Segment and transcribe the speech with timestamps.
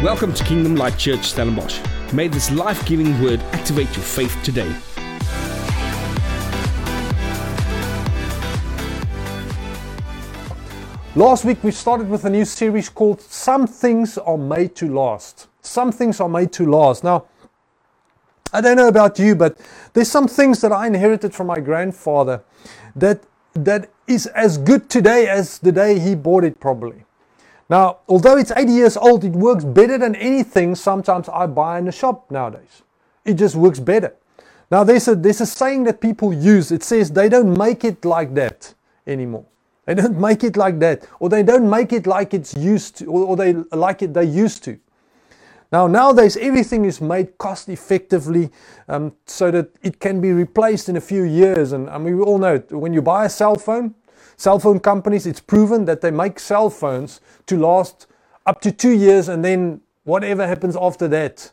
[0.00, 1.80] Welcome to Kingdom Light Church Stellenbosch.
[2.12, 4.72] May this life giving word activate your faith today.
[11.16, 15.48] Last week we started with a new series called Some Things Are Made to Last.
[15.62, 17.02] Some Things Are Made to Last.
[17.02, 17.24] Now,
[18.52, 19.58] I don't know about you, but
[19.94, 22.44] there's some things that I inherited from my grandfather
[22.94, 23.24] that
[23.54, 27.04] that is as good today as the day he bought it probably.
[27.70, 31.84] Now, although it's 80 years old, it works better than anything sometimes I buy in
[31.84, 32.82] the shop nowadays.
[33.24, 34.14] It just works better.
[34.70, 36.72] Now, there's a, there's a saying that people use.
[36.72, 38.74] It says they don't make it like that
[39.06, 39.44] anymore.
[39.84, 43.06] They don't make it like that, or they don't make it like it's used to,
[43.06, 44.78] or, or they like it they used to.
[45.70, 48.50] Now, nowadays, everything is made cost effectively
[48.88, 51.72] um, so that it can be replaced in a few years.
[51.72, 53.94] And, and we all know when you buy a cell phone,
[54.38, 58.06] cell phone companies, it's proven that they make cell phones to last
[58.46, 61.52] up to two years, and then whatever happens after that,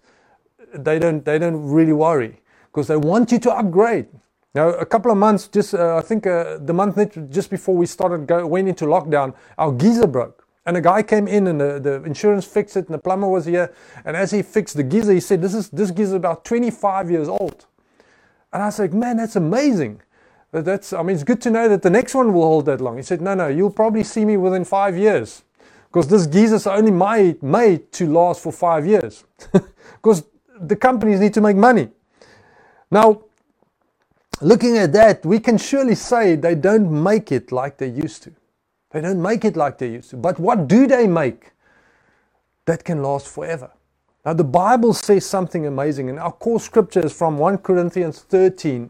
[0.73, 4.07] they don't, they don't really worry because they want you to upgrade.
[4.53, 6.95] Now, a couple of months, just uh, I think uh, the month
[7.29, 10.47] just before we started go, went into lockdown, our geyser broke.
[10.65, 13.45] And a guy came in and the, the insurance fixed it and the plumber was
[13.45, 13.73] here.
[14.05, 17.11] And as he fixed the geyser, he said, this, is, this geyser is about 25
[17.11, 17.65] years old.
[18.53, 20.01] And I said, man, that's amazing.
[20.61, 22.97] That's, I mean, it's good to know that the next one will hold that long.
[22.97, 25.43] He said, no, no, you'll probably see me within five years.
[25.87, 29.23] Because this geyser is only made, made to last for five years.
[29.51, 30.23] because
[30.59, 31.89] the companies need to make money.
[32.91, 33.23] Now,
[34.41, 38.33] looking at that, we can surely say they don't make it like they used to.
[38.91, 40.17] They don't make it like they used to.
[40.17, 41.51] But what do they make
[42.65, 43.71] that can last forever?
[44.25, 48.89] Now, the Bible says something amazing, and our core scripture is from 1 Corinthians 13,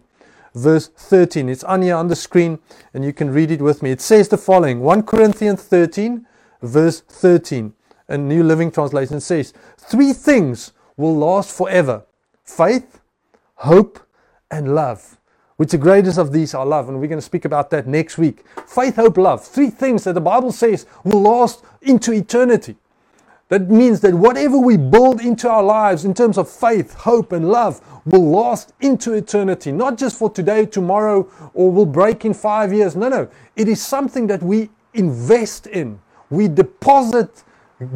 [0.56, 1.50] verse 13.
[1.50, 2.60] It's on here on the screen,
[2.94, 3.92] and you can read it with me.
[3.92, 6.26] It says the following 1 Corinthians 13,
[6.62, 7.74] verse 13.
[8.08, 12.04] A New Living Translation says, Three things will last forever
[12.44, 13.02] faith,
[13.56, 14.00] hope,
[14.50, 15.18] and love.
[15.58, 18.18] Which the greatest of these are love, and we're going to speak about that next
[18.18, 18.44] week.
[18.68, 19.46] Faith, hope, love.
[19.46, 22.76] Three things that the Bible says will last into eternity.
[23.50, 27.50] That means that whatever we build into our lives in terms of faith, hope, and
[27.50, 29.72] love will last into eternity.
[29.72, 32.96] Not just for today, tomorrow, or will break in five years.
[32.96, 33.30] No, no.
[33.56, 36.00] It is something that we invest in.
[36.32, 37.44] We deposit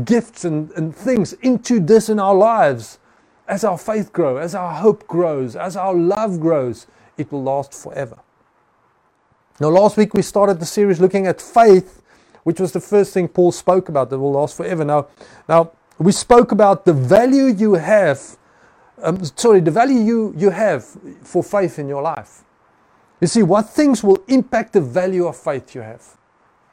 [0.05, 2.99] gifts and, and things into this in our lives
[3.47, 6.85] as our faith grows, as our hope grows, as our love grows
[7.17, 8.17] it will last forever.
[9.59, 12.01] Now, last week we started the series looking at faith,
[12.43, 14.83] which was the first thing Paul spoke about that will last forever.
[14.85, 15.07] Now,
[15.47, 18.37] now we spoke about the value you have,
[19.01, 20.85] um, sorry, the value you, you have
[21.21, 22.43] for faith in your life.
[23.21, 26.17] You see, what things will impact the value of faith you have?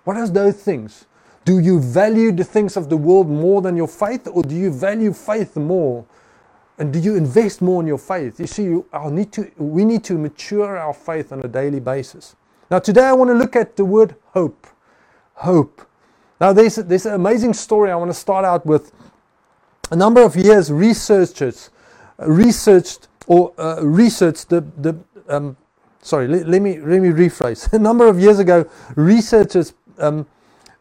[0.04, 1.06] What are those things?
[1.44, 4.71] Do you value the things of the world more than your faith, or do you
[4.71, 6.04] value faith more
[6.78, 8.38] and do you invest more in your faith?
[8.38, 12.37] You see, you, need to, we need to mature our faith on a daily basis.
[12.71, 14.66] Now, today I want to look at the word hope.
[15.36, 15.86] Hope.
[16.41, 18.92] Now, there's, there's an amazing story I want to start out with.
[19.91, 21.70] A number of years, researchers
[22.19, 24.97] researched or uh, researched the, the
[25.28, 25.56] um,
[26.00, 27.72] sorry, let, let, me, let me rephrase.
[27.74, 30.26] A number of years ago, researchers um,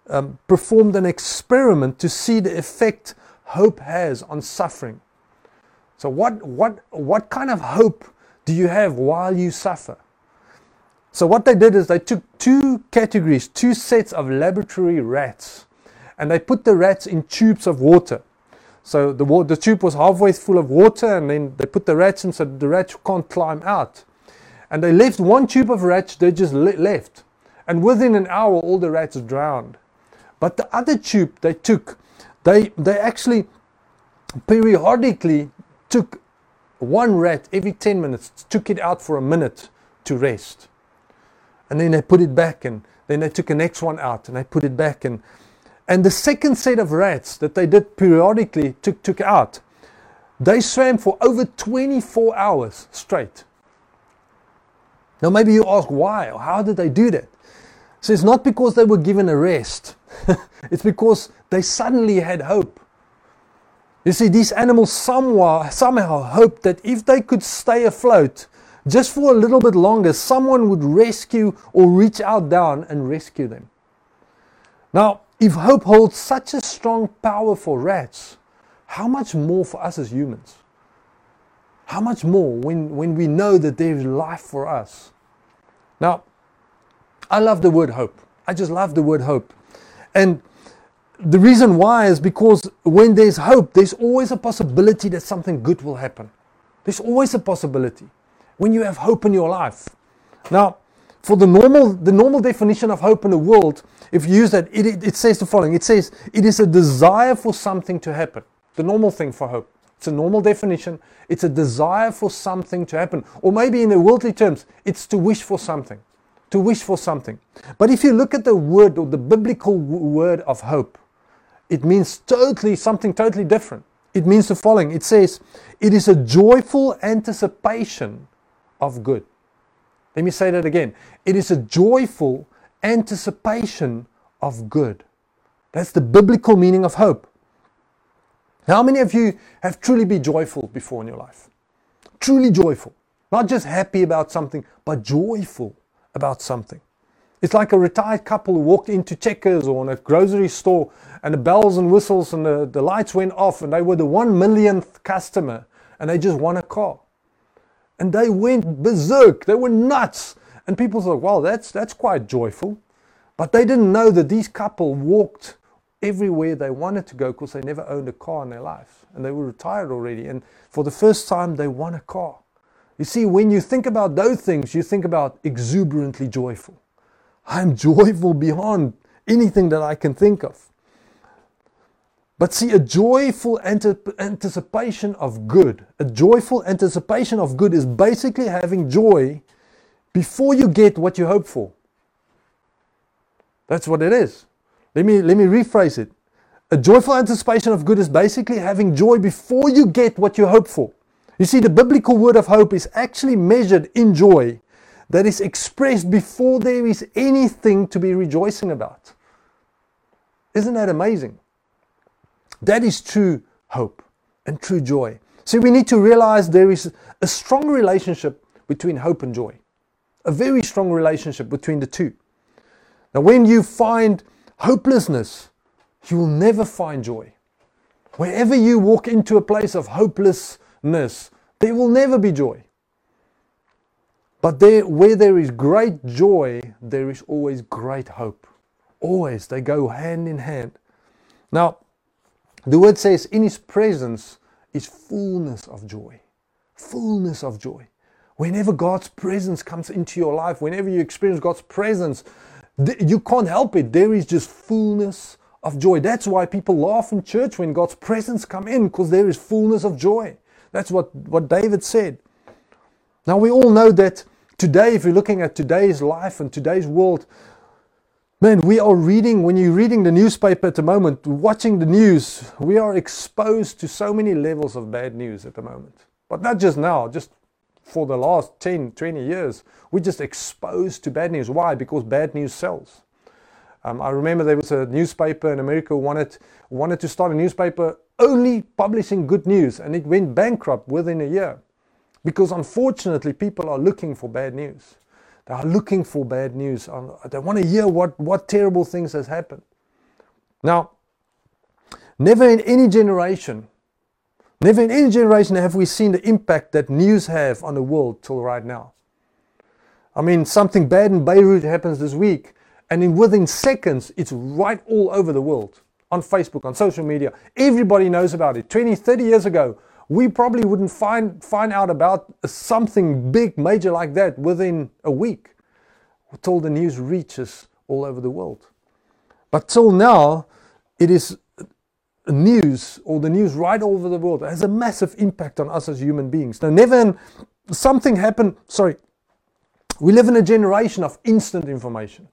[0.09, 5.01] um, performed an experiment to see the effect hope has on suffering.
[5.97, 8.05] So, what, what, what kind of hope
[8.43, 9.97] do you have while you suffer?
[11.15, 15.65] So, what they did is they took two categories, two sets of laboratory rats,
[16.17, 18.21] and they put the rats in tubes of water.
[18.83, 22.25] So, the, the tube was halfway full of water, and then they put the rats
[22.25, 24.03] in so the rats can't climb out.
[24.69, 27.23] And they left one tube of rats, they just left.
[27.65, 29.77] And within an hour, all the rats drowned.
[30.41, 31.97] But the other tube they took,
[32.43, 33.45] they, they actually
[34.47, 35.49] periodically
[35.87, 36.19] took
[36.79, 39.69] one rat every 10 minutes, took it out for a minute
[40.03, 40.67] to rest.
[41.69, 44.37] And then they put it back and then they took the next one out and
[44.37, 45.21] they put it back and
[45.87, 49.59] and the second set of rats that they did periodically took took out,
[50.39, 53.43] they swam for over 24 hours straight.
[55.21, 57.29] Now maybe you ask why or how did they do that?
[58.01, 59.95] So it's not because they were given a rest.
[60.71, 62.79] it's because they suddenly had hope.
[64.03, 68.45] You see, these animals somehow, somehow hoped that if they could stay afloat
[68.87, 73.47] just for a little bit longer, someone would rescue or reach out down and rescue
[73.47, 73.69] them.
[74.93, 78.37] Now, if hope holds such a strong power for rats,
[78.85, 80.55] how much more for us as humans?
[81.85, 85.11] How much more when, when we know that there is life for us?
[85.99, 86.23] Now,
[87.29, 88.21] I love the word hope.
[88.47, 89.53] I just love the word hope.
[90.13, 90.41] And
[91.19, 95.81] the reason why is because when there's hope, there's always a possibility that something good
[95.81, 96.29] will happen.
[96.83, 98.09] There's always a possibility
[98.57, 99.89] when you have hope in your life.
[100.51, 100.77] Now,
[101.21, 103.81] for the normal, the normal definition of hope in the world,
[104.11, 106.67] if you use that, it, it, it says the following it says, it is a
[106.67, 108.43] desire for something to happen.
[108.75, 109.71] The normal thing for hope.
[109.97, 110.99] It's a normal definition.
[111.29, 113.25] It's a desire for something to happen.
[113.41, 115.99] Or maybe in the worldly terms, it's to wish for something.
[116.51, 117.39] To wish for something.
[117.77, 120.97] But if you look at the word or the biblical word of hope,
[121.69, 123.83] it means totally something totally different.
[124.13, 125.39] It means the following it says,
[125.81, 128.27] it is a joyful anticipation
[128.81, 129.25] of good.
[130.15, 130.93] Let me say that again.
[131.25, 132.47] It is a joyful
[132.83, 134.07] anticipation
[134.41, 135.03] of good.
[135.71, 137.27] That's the biblical meaning of hope.
[138.67, 141.49] How many of you have truly been joyful before in your life?
[142.19, 142.93] Truly joyful.
[143.31, 145.75] Not just happy about something, but joyful
[146.15, 146.79] about something.
[147.41, 151.33] It's like a retired couple who walked into Checkers or in a grocery store and
[151.33, 154.37] the bells and whistles and the, the lights went off and they were the one
[154.39, 155.67] millionth customer
[155.99, 156.99] and they just won a car.
[157.99, 159.45] And they went berserk.
[159.45, 160.35] They were nuts.
[160.67, 162.79] And people thought, wow, that's, that's quite joyful.
[163.37, 165.57] But they didn't know that these couple walked
[166.01, 169.05] everywhere they wanted to go because they never owned a car in their life.
[169.13, 170.27] And they were retired already.
[170.27, 172.37] And for the first time, they won a car.
[172.97, 176.81] You see, when you think about those things, you think about exuberantly joyful.
[177.45, 178.93] I'm joyful beyond
[179.27, 180.69] anything that I can think of.
[182.37, 188.89] But see, a joyful anticipation of good, a joyful anticipation of good is basically having
[188.89, 189.41] joy
[190.11, 191.71] before you get what you hope for.
[193.67, 194.45] That's what it is.
[194.93, 196.11] Let me, let me rephrase it.
[196.71, 200.67] A joyful anticipation of good is basically having joy before you get what you hope
[200.67, 200.91] for.
[201.37, 204.59] You see, the biblical word of hope is actually measured in joy
[205.09, 209.13] that is expressed before there is anything to be rejoicing about.
[210.53, 211.39] Isn't that amazing?
[212.61, 214.03] That is true hope
[214.45, 215.19] and true joy.
[215.45, 216.91] See, we need to realize there is
[217.21, 219.57] a strong relationship between hope and joy,
[220.25, 222.13] a very strong relationship between the two.
[223.13, 224.23] Now, when you find
[224.57, 225.49] hopelessness,
[226.07, 227.33] you will never find joy.
[228.17, 232.63] Wherever you walk into a place of hopelessness, there will never be joy.
[234.41, 238.47] But there, where there is great joy, there is always great hope.
[238.99, 239.47] Always.
[239.47, 240.71] They go hand in hand.
[241.51, 241.77] Now,
[242.65, 244.39] the word says, in his presence
[244.73, 246.19] is fullness of joy.
[246.75, 247.87] Fullness of joy.
[248.37, 252.23] Whenever God's presence comes into your life, whenever you experience God's presence,
[252.99, 253.93] you can't help it.
[253.93, 255.99] There is just fullness of joy.
[255.99, 259.83] That's why people laugh in church when God's presence come in, because there is fullness
[259.83, 260.37] of joy.
[260.71, 262.19] That's what, what David said.
[263.25, 264.25] Now we all know that
[264.57, 267.25] today, if you're looking at today's life and today's world,
[268.45, 272.51] man, we are reading, when you're reading the newspaper at the moment, watching the news,
[272.59, 276.05] we are exposed to so many levels of bad news at the moment.
[276.29, 277.31] But not just now, just
[277.81, 281.49] for the last 10, 20 years, we're just exposed to bad news.
[281.49, 281.73] Why?
[281.73, 283.01] Because bad news sells.
[283.83, 286.37] Um, I remember there was a newspaper in America who wanted,
[286.69, 291.25] wanted to start a newspaper only publishing good news, and it went bankrupt within a
[291.25, 291.57] year.
[292.23, 294.97] Because unfortunately, people are looking for bad news.
[295.45, 296.85] They are looking for bad news.
[297.29, 299.61] They want to hear what, what terrible things has happened.
[300.63, 300.91] Now,
[302.17, 303.67] never in any generation,
[304.59, 308.23] never in any generation have we seen the impact that news have on the world
[308.23, 308.93] till right now.
[310.15, 312.53] I mean, something bad in Beirut happens this week,
[312.89, 317.33] and in within seconds, it's right all over the world on Facebook, on social media.
[317.55, 318.69] Everybody knows about it.
[318.69, 319.77] 20, 30 years ago,
[320.09, 325.55] we probably wouldn't find, find out about something big, major like that within a week
[326.31, 328.67] until the news reaches all over the world.
[329.51, 330.47] But till now,
[330.99, 331.37] it is
[332.27, 335.87] news or the news right over the world it has a massive impact on us
[335.87, 336.61] as human beings.
[336.61, 337.19] Now, never in,
[337.71, 338.95] something happened, sorry,
[339.99, 342.27] we live in a generation of instant information.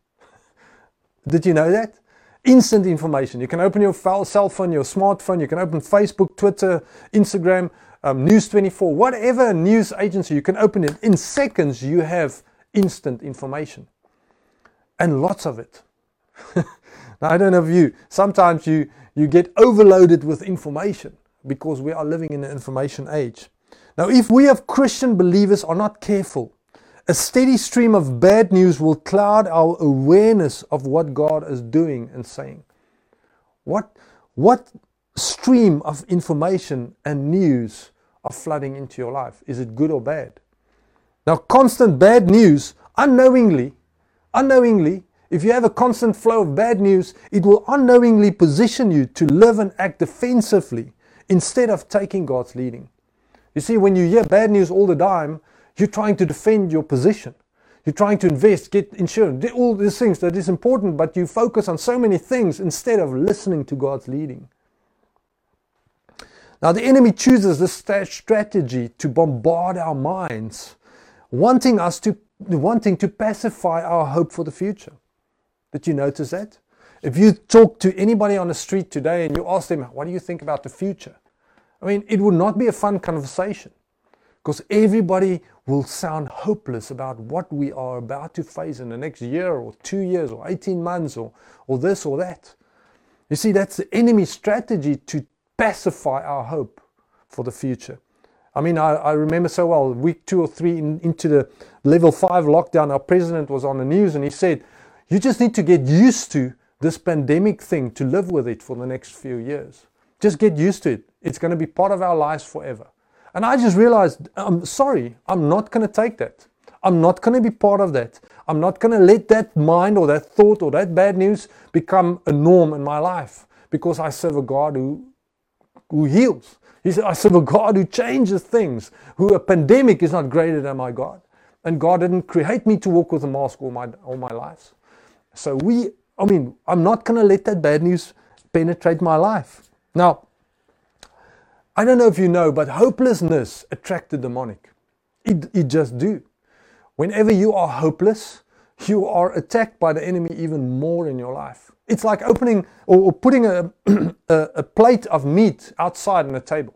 [1.28, 1.98] Did you know that?
[2.44, 3.40] Instant information.
[3.40, 6.82] You can open your cell phone, your smartphone, you can open Facebook, Twitter,
[7.12, 7.70] Instagram,
[8.02, 10.96] um, News24, whatever news agency, you can open it.
[11.02, 12.42] In seconds, you have
[12.74, 13.86] instant information
[14.98, 15.82] and lots of it.
[16.56, 16.64] now,
[17.22, 22.04] I don't know if you, sometimes you, you get overloaded with information because we are
[22.04, 23.48] living in an information age.
[23.96, 26.56] Now, if we as Christian believers are not careful,
[27.08, 32.10] a steady stream of bad news will cloud our awareness of what God is doing
[32.14, 32.64] and saying.
[33.64, 33.96] What,
[34.34, 34.70] what
[35.16, 37.90] stream of information and news
[38.24, 39.42] are flooding into your life?
[39.46, 40.40] Is it good or bad?
[41.26, 43.74] Now, constant bad news, unknowingly,
[44.34, 49.06] unknowingly, if you have a constant flow of bad news, it will unknowingly position you
[49.06, 50.92] to live and act defensively
[51.28, 52.88] instead of taking God's leading.
[53.54, 55.40] You see, when you hear bad news all the time,
[55.76, 57.34] you're trying to defend your position.
[57.84, 61.68] You're trying to invest, get insurance, all these things that is important, but you focus
[61.68, 64.48] on so many things instead of listening to God's leading.
[66.62, 70.76] Now, the enemy chooses this strategy to bombard our minds,
[71.30, 74.92] wanting us to wanting to pacify our hope for the future.
[75.72, 76.58] Did you notice that?
[77.02, 80.12] If you talk to anybody on the street today and you ask them, What do
[80.12, 81.16] you think about the future?
[81.80, 83.72] I mean, it would not be a fun conversation
[84.42, 89.22] because everybody will sound hopeless about what we are about to face in the next
[89.22, 91.32] year or two years or 18 months or,
[91.66, 92.54] or this or that.
[93.30, 95.24] You see, that's the enemy's strategy to
[95.56, 96.80] pacify our hope
[97.28, 98.00] for the future.
[98.54, 101.48] I mean, I, I remember so well, week two or three in, into the
[101.84, 104.64] level five lockdown, our president was on the news and he said,
[105.08, 108.76] You just need to get used to this pandemic thing to live with it for
[108.76, 109.86] the next few years.
[110.20, 111.04] Just get used to it.
[111.22, 112.88] It's going to be part of our lives forever.
[113.34, 116.46] And I just realized, I'm sorry, I'm not going to take that.
[116.82, 118.20] I'm not going to be part of that.
[118.48, 122.20] I'm not going to let that mind or that thought or that bad news become
[122.26, 125.06] a norm in my life because I serve a God who,
[125.90, 126.56] who heals.
[126.84, 130.60] He said, I serve a God who changes things, who a pandemic is not greater
[130.60, 131.22] than my God.
[131.64, 134.74] And God didn't create me to walk with a mask all my, all my life.
[135.34, 138.14] So we, I mean, I'm not going to let that bad news
[138.52, 139.68] penetrate my life.
[139.94, 140.26] Now,
[141.76, 144.70] I don't know if you know, but hopelessness attracts the demonic.
[145.24, 146.22] It, it just do.
[146.96, 148.42] Whenever you are hopeless,
[148.86, 151.70] you are attacked by the enemy even more in your life.
[151.88, 153.72] It's like opening or putting a,
[154.28, 156.74] a, a plate of meat outside on a table.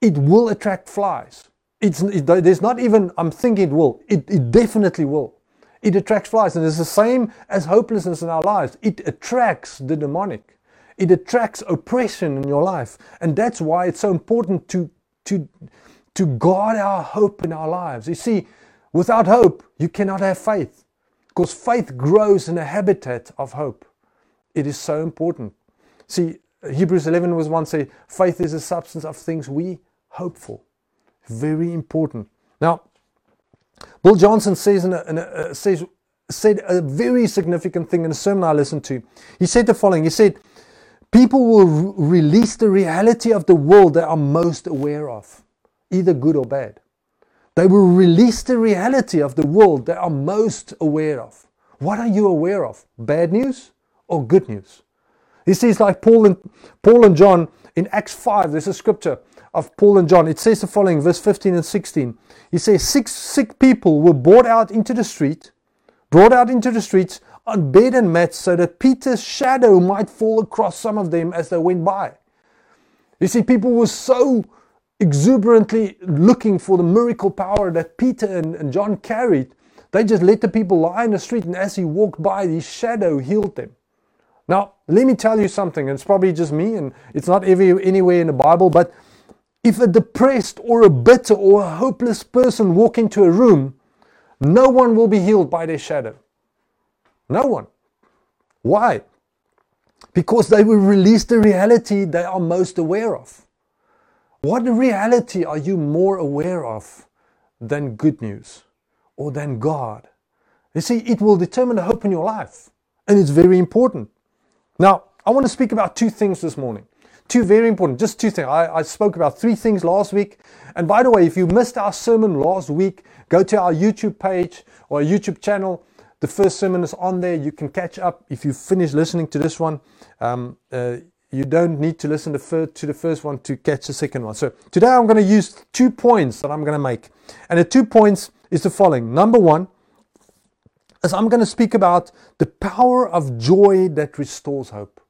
[0.00, 1.50] It will attract flies.
[1.80, 4.00] It's, it, there's not even, I'm thinking it will.
[4.08, 5.36] It, it definitely will.
[5.82, 6.56] It attracts flies.
[6.56, 8.78] And it's the same as hopelessness in our lives.
[8.82, 10.55] It attracts the demonic.
[10.98, 12.98] It attracts oppression in your life.
[13.20, 14.90] And that's why it's so important to,
[15.26, 15.48] to,
[16.14, 18.08] to guard our hope in our lives.
[18.08, 18.46] You see,
[18.92, 20.84] without hope, you cannot have faith.
[21.28, 23.84] Because faith grows in a habitat of hope.
[24.54, 25.52] It is so important.
[26.06, 26.38] See,
[26.72, 30.60] Hebrews 11 was once say, faith is a substance of things we hope for.
[31.28, 32.28] Very important.
[32.60, 32.82] Now,
[34.02, 35.84] Bill Johnson says, in a, in a, uh, says
[36.30, 39.02] said a very significant thing in a sermon I listened to.
[39.38, 40.04] He said the following.
[40.04, 40.36] He said,
[41.12, 45.42] people will re- release the reality of the world they are most aware of,
[45.90, 46.80] either good or bad.
[47.56, 51.46] They will release the reality of the world they are most aware of.
[51.78, 52.86] What are you aware of?
[52.98, 53.72] Bad news?
[54.08, 54.82] or good news.
[55.46, 56.36] He says, like Paul and
[56.82, 59.18] Paul and John in Acts 5, there's a scripture
[59.54, 60.28] of Paul and John.
[60.28, 62.18] It says the following, verse 15 and 16.
[62.50, 65.52] He says, Six sick people were brought out into the street,
[66.10, 70.40] brought out into the streets on bed and mats so that Peter's shadow might fall
[70.40, 72.12] across some of them as they went by.
[73.20, 74.44] You see, people were so
[75.00, 79.52] exuberantly looking for the miracle power that Peter and, and John carried,
[79.92, 82.68] they just let the people lie in the street, and as he walked by, his
[82.68, 83.76] shadow healed them.
[84.48, 88.20] Now, let me tell you something, it's probably just me, and it's not every, anywhere
[88.20, 88.92] in the Bible, but
[89.64, 93.74] if a depressed or a bitter or a hopeless person walk into a room,
[94.40, 96.16] no one will be healed by their shadow.
[97.28, 97.66] No one.
[98.62, 99.02] Why?
[100.12, 103.46] Because they will release the reality they are most aware of.
[104.42, 107.06] What reality are you more aware of
[107.60, 108.62] than good news
[109.16, 110.08] or than God?
[110.74, 112.70] You see, it will determine the hope in your life,
[113.08, 114.10] and it's very important.
[114.78, 116.86] Now, I want to speak about two things this morning.
[117.28, 118.46] Two very important, just two things.
[118.46, 120.38] I, I, spoke about three things last week.
[120.76, 124.18] And by the way, if you missed our sermon last week, go to our YouTube
[124.18, 125.84] page or YouTube channel.
[126.20, 127.34] The first sermon is on there.
[127.34, 129.80] You can catch up if you finish listening to this one.
[130.20, 130.98] Um, uh,
[131.30, 134.24] you don't need to listen to, fir- to the first one to catch the second
[134.24, 134.34] one.
[134.34, 137.10] So today I'm going to use two points that I'm going to make.
[137.50, 139.12] And the two points is the following.
[139.12, 139.68] Number one,
[141.04, 145.00] as I'm going to speak about the power of joy that restores hope.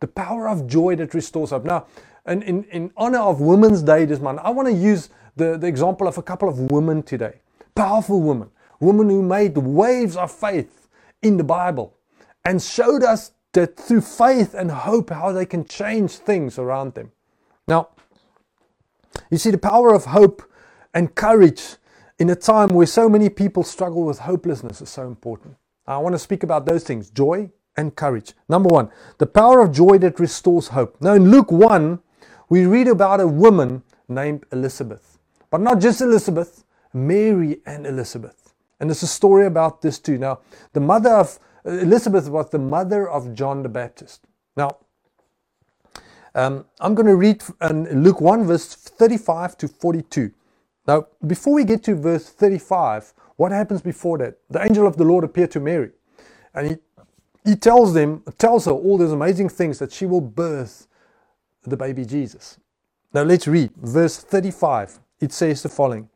[0.00, 1.64] The power of joy that restores hope.
[1.64, 1.86] Now,
[2.26, 5.66] in, in, in honor of Women's Day this month, I want to use the, the
[5.66, 7.40] example of a couple of women today.
[7.74, 8.50] Powerful women.
[8.82, 10.88] Women who made waves of faith
[11.22, 11.96] in the Bible
[12.44, 17.12] and showed us that through faith and hope how they can change things around them.
[17.68, 17.90] Now,
[19.30, 20.42] you see, the power of hope
[20.92, 21.76] and courage
[22.18, 25.54] in a time where so many people struggle with hopelessness is so important.
[25.86, 28.32] I want to speak about those things joy and courage.
[28.48, 31.00] Number one, the power of joy that restores hope.
[31.00, 32.00] Now, in Luke 1,
[32.48, 35.18] we read about a woman named Elizabeth,
[35.50, 38.41] but not just Elizabeth, Mary and Elizabeth.
[38.82, 40.18] And there's a story about this too.
[40.18, 40.40] Now,
[40.72, 44.26] the mother of Elizabeth was the mother of John the Baptist.
[44.56, 44.78] Now,
[46.34, 47.44] um, I'm going to read
[47.92, 50.32] Luke 1, verse 35 to 42.
[50.88, 54.38] Now, before we get to verse 35, what happens before that?
[54.50, 55.90] The angel of the Lord appeared to Mary,
[56.52, 56.76] and he,
[57.44, 60.88] he tells them, tells her all these amazing things that she will birth
[61.62, 62.58] the baby Jesus.
[63.14, 64.98] Now let's read verse 35.
[65.20, 66.08] It says the following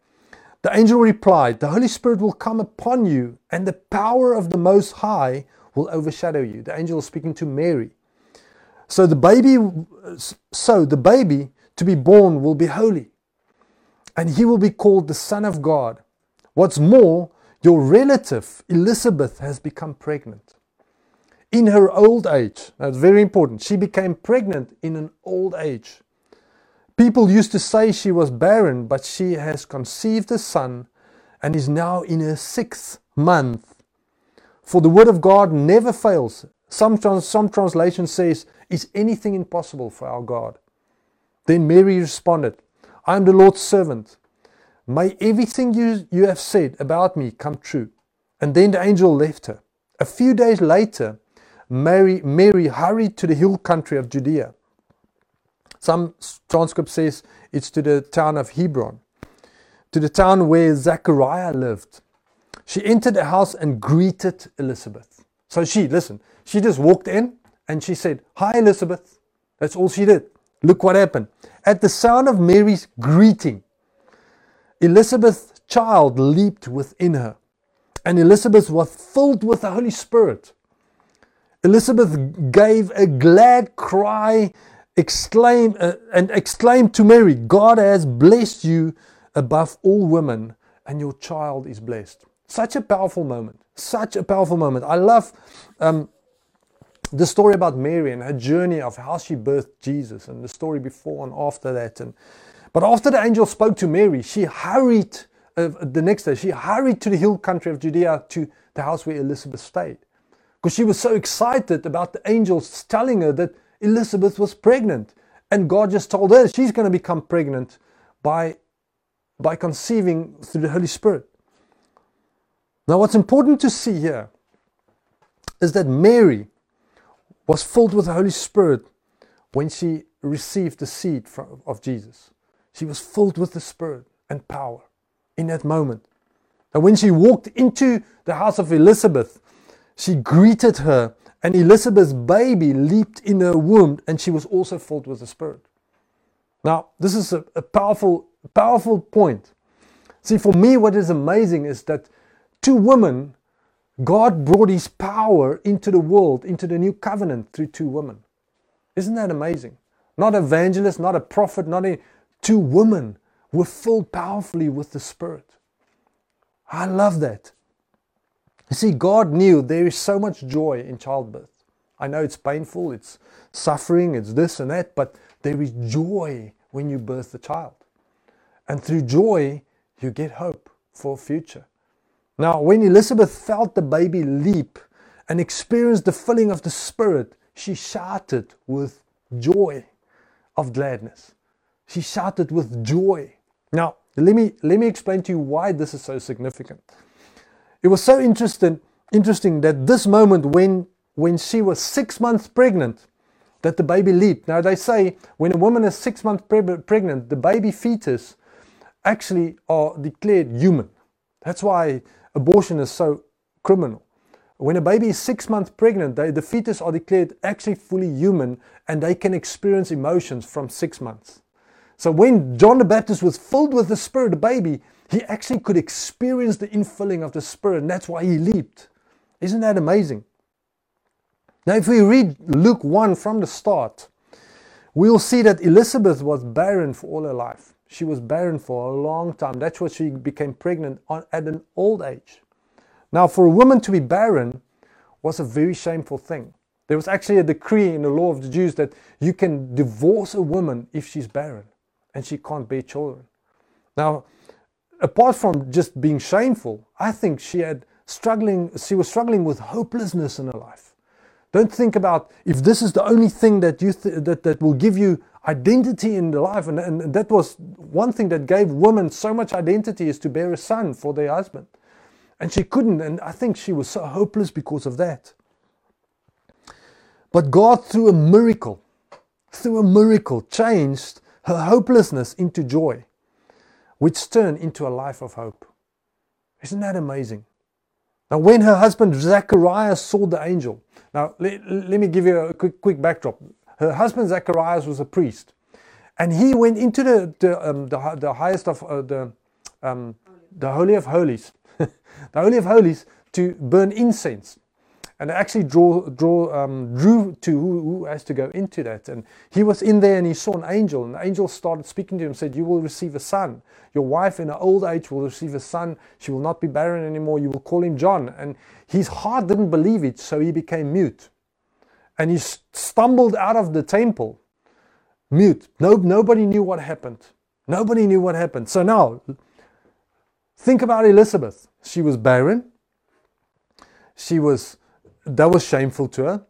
[0.67, 4.59] The angel replied, The Holy Spirit will come upon you, and the power of the
[4.59, 5.45] Most High
[5.77, 6.61] will overshadow you.
[6.61, 7.91] The angel is speaking to Mary.
[8.89, 9.59] So the baby,
[10.53, 13.11] so the baby to be born will be holy,
[14.17, 16.03] and he will be called the Son of God.
[16.55, 17.31] What's more,
[17.63, 20.57] your relative Elizabeth has become pregnant
[21.53, 22.73] in her old age.
[22.77, 23.63] That's very important.
[23.63, 26.01] She became pregnant in an old age.
[26.97, 30.89] People used to say she was barren, but she has conceived a son
[31.43, 33.75] and is now in her sixth month.
[34.63, 36.47] For the word of God never fails.
[36.71, 40.59] Some, trans- some translation says, Is anything impossible for our God?
[41.47, 42.59] Then Mary responded,
[43.07, 44.17] I am the Lord's servant.
[44.87, 47.91] May everything you, you have said about me come true.
[48.41, 49.61] And then the angel left her.
[50.01, 51.21] A few days later,
[51.71, 54.55] Mary, Mary hurried to the hill country of Judea.
[55.79, 56.15] Some
[56.49, 59.01] transcript says it's to the town of Hebron,
[59.93, 62.01] to the town where Zechariah lived.
[62.65, 65.25] She entered the house and greeted Elizabeth.
[65.49, 67.35] So she, listen, she just walked in
[67.69, 69.19] and she said, Hi, Elizabeth.
[69.59, 70.25] That's all she did.
[70.63, 71.29] Look what happened.
[71.65, 73.63] At the sound of Mary's greeting,
[74.81, 77.37] Elizabeth's child leaped within her,
[78.05, 80.53] and Elizabeth was filled with the Holy Spirit.
[81.65, 84.53] Elizabeth gave a glad cry
[84.97, 88.95] exclaim, uh, and exclaim to Mary, God has blessed you
[89.35, 92.25] above all women, and your child is blessed.
[92.47, 93.61] Such a powerful moment.
[93.75, 94.85] Such a powerful moment.
[94.85, 95.33] I love
[95.81, 96.09] um,
[97.13, 100.79] the story about Mary and her journey of how she birthed Jesus and the story
[100.79, 102.01] before and after that.
[102.01, 102.15] And,
[102.73, 105.19] but after the angel spoke to Mary, she hurried,
[105.57, 109.05] uh, the next day, she hurried to the hill country of Judea to the house
[109.05, 109.99] where Elizabeth stayed
[110.63, 115.15] because she was so excited about the angels telling her that Elizabeth was pregnant.
[115.51, 117.79] And God just told her she's going to become pregnant
[118.23, 118.57] by,
[119.39, 121.29] by conceiving through the Holy Spirit.
[122.89, 124.31] Now, what's important to see here
[125.61, 126.47] is that Mary
[127.47, 128.87] was filled with the Holy Spirit
[129.53, 132.31] when she received the seed from, of Jesus.
[132.73, 134.83] She was filled with the Spirit and power
[135.37, 136.05] in that moment.
[136.75, 139.41] And when she walked into the house of Elizabeth,
[139.97, 145.07] she greeted her, and Elizabeth's baby leaped in her womb, and she was also filled
[145.07, 145.63] with the Spirit.
[146.65, 149.53] Now, this is a, a powerful, powerful point.
[150.23, 152.09] See, for me, what is amazing is that
[152.63, 153.35] two women,
[154.05, 158.21] God brought His power into the world, into the new covenant through two women.
[158.97, 159.79] Isn't that amazing?
[160.19, 161.99] Not evangelist, not a prophet, not a
[162.43, 163.19] two women
[163.53, 165.57] were filled powerfully with the Spirit.
[166.73, 167.53] I love that.
[168.71, 171.65] You see, God knew there is so much joy in childbirth.
[171.99, 173.19] I know it's painful, it's
[173.53, 177.75] suffering, it's this and that, but there is joy when you birth the child.
[178.69, 179.63] And through joy,
[180.01, 181.67] you get hope for future.
[182.39, 184.79] Now, when Elizabeth felt the baby leap
[185.29, 189.01] and experienced the filling of the Spirit, she shouted with
[189.39, 189.87] joy
[190.57, 191.35] of gladness.
[191.87, 193.35] She shouted with joy.
[193.73, 196.83] Now, let me, let me explain to you why this is so significant.
[197.87, 198.81] It was so interesting,
[199.13, 203.07] interesting that this moment when, when she was six months pregnant,
[203.63, 204.49] that the baby leaped.
[204.49, 208.35] Now, they say when a woman is six months pre- pregnant, the baby fetus
[209.05, 210.89] actually are declared human.
[211.43, 212.03] That's why
[212.35, 213.23] abortion is so
[213.63, 214.03] criminal.
[214.57, 218.59] When a baby is six months pregnant, they, the fetus are declared actually fully human
[218.89, 221.41] and they can experience emotions from six months.
[221.99, 225.77] So when John the Baptist was filled with the Spirit, the baby, he actually could
[225.77, 228.89] experience the infilling of the Spirit, and that's why he leaped.
[229.41, 230.25] Isn't that amazing?
[231.67, 234.09] Now, if we read Luke 1 from the start,
[234.95, 237.75] we'll see that Elizabeth was barren for all her life.
[237.89, 239.55] She was barren for a long time.
[239.55, 242.43] That's why she became pregnant at an old age.
[243.13, 244.61] Now, for a woman to be barren
[245.23, 246.55] was a very shameful thing.
[246.89, 250.35] There was actually a decree in the law of the Jews that you can divorce
[250.35, 251.65] a woman if she's barren
[252.15, 253.25] and she can't bear children.
[253.97, 254.25] Now,
[255.01, 260.39] apart from just being shameful, I think she had struggling, she was struggling with hopelessness
[260.39, 260.95] in her life.
[261.53, 264.75] Don't think about if this is the only thing that you th- that, that will
[264.75, 266.69] give you identity in the life.
[266.69, 270.53] And, and that was one thing that gave women so much identity is to bear
[270.53, 271.67] a son for their husband.
[272.41, 273.01] And she couldn't.
[273.01, 275.33] And I think she was so hopeless because of that.
[277.33, 278.83] But God, through a miracle,
[279.53, 283.05] through a miracle, changed her hopelessness into joy,
[283.99, 285.67] which turned into a life of hope.
[286.63, 287.45] Isn't that amazing?
[288.31, 290.83] Now, when her husband Zacharias saw the angel,
[291.15, 293.41] now let, let me give you a quick, quick backdrop.
[293.79, 295.53] Her husband Zacharias was a priest,
[296.19, 299.33] and he went into the the, um, the, the, highest of uh, the
[299.83, 300.17] um,
[300.51, 301.91] the holy of holies, the
[302.35, 304.59] holy of holies to burn incense
[305.19, 309.09] and actually draw, draw, um, drew to who, who has to go into that.
[309.09, 312.19] And he was in there and he saw an angel, and the angel started speaking
[312.19, 313.63] to him, said, You will receive a son.
[313.95, 315.97] Your wife in her old age will receive a son.
[316.19, 317.39] She will not be barren anymore.
[317.39, 318.29] You will call him John.
[318.37, 321.31] And his heart didn't believe it, so he became mute.
[322.19, 322.39] And he
[322.73, 324.41] stumbled out of the temple,
[325.31, 325.69] mute.
[325.81, 327.19] No, nobody knew what happened.
[327.67, 328.69] Nobody knew what happened.
[328.69, 329.23] So now,
[330.59, 331.69] think about Elizabeth.
[331.83, 332.67] She was barren.
[334.17, 334.77] She was
[335.27, 336.47] that was shameful to her.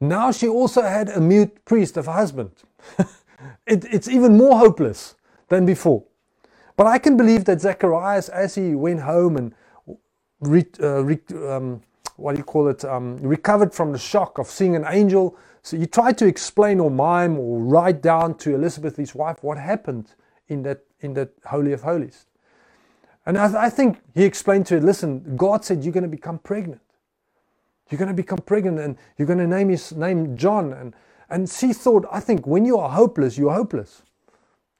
[0.00, 2.52] Now she also had a mute priest of a husband.
[3.66, 5.14] it, it's even more hopeless
[5.48, 6.04] than before.
[6.76, 9.54] But I can believe that Zacharias, as he went home and
[10.40, 11.18] re, uh, re,
[11.48, 11.82] um,
[12.16, 15.76] what do you call it, um, recovered from the shock of seeing an angel, so
[15.76, 20.14] he tried to explain or mime or write down to Elizabeth, his wife, what happened
[20.48, 22.26] in that in that holy of holies.
[23.26, 26.38] And I, I think he explained to her, listen, God said you're going to become
[26.38, 26.80] pregnant.
[27.90, 30.72] You're going to become pregnant and you're going to name his name John.
[30.72, 30.94] And,
[31.28, 34.02] and she thought, I think when you are hopeless, you're hopeless.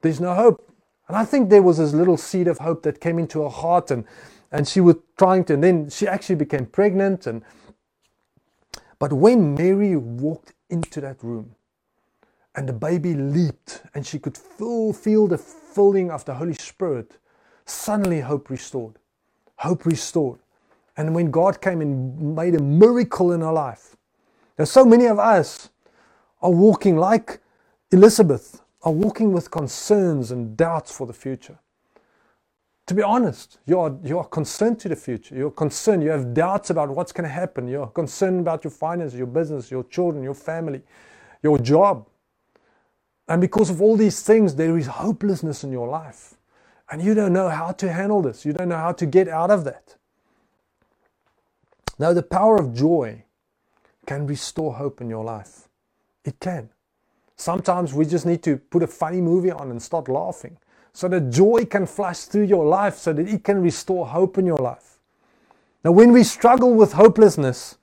[0.01, 0.67] There's no hope.
[1.07, 3.91] And I think there was this little seed of hope that came into her heart
[3.91, 4.05] and,
[4.51, 7.27] and she was trying to, and then she actually became pregnant.
[7.27, 7.43] And,
[8.97, 11.55] but when Mary walked into that room
[12.55, 17.17] and the baby leaped and she could feel, feel the filling of the Holy Spirit,
[17.65, 18.95] suddenly hope restored.
[19.57, 20.40] Hope restored
[21.01, 23.97] and when God came and made a miracle in our life.
[24.59, 25.69] Now, so many of us
[26.41, 27.39] are walking like
[27.91, 31.57] Elizabeth, are walking with concerns and doubts for the future.
[32.87, 35.35] To be honest, you are, you are concerned to the future.
[35.35, 36.03] You're concerned.
[36.03, 37.67] You have doubts about what's going to happen.
[37.67, 40.81] You're concerned about your finances, your business, your children, your family,
[41.41, 42.07] your job.
[43.27, 46.35] And because of all these things, there is hopelessness in your life.
[46.91, 48.45] And you don't know how to handle this.
[48.45, 49.95] You don't know how to get out of that.
[52.01, 53.25] Now, the power of joy
[54.07, 55.69] can restore hope in your life.
[56.25, 56.71] It can.
[57.35, 60.57] Sometimes we just need to put a funny movie on and start laughing
[60.93, 64.47] so that joy can flash through your life so that it can restore hope in
[64.47, 64.97] your life.
[65.85, 67.77] Now, when we struggle with hopelessness,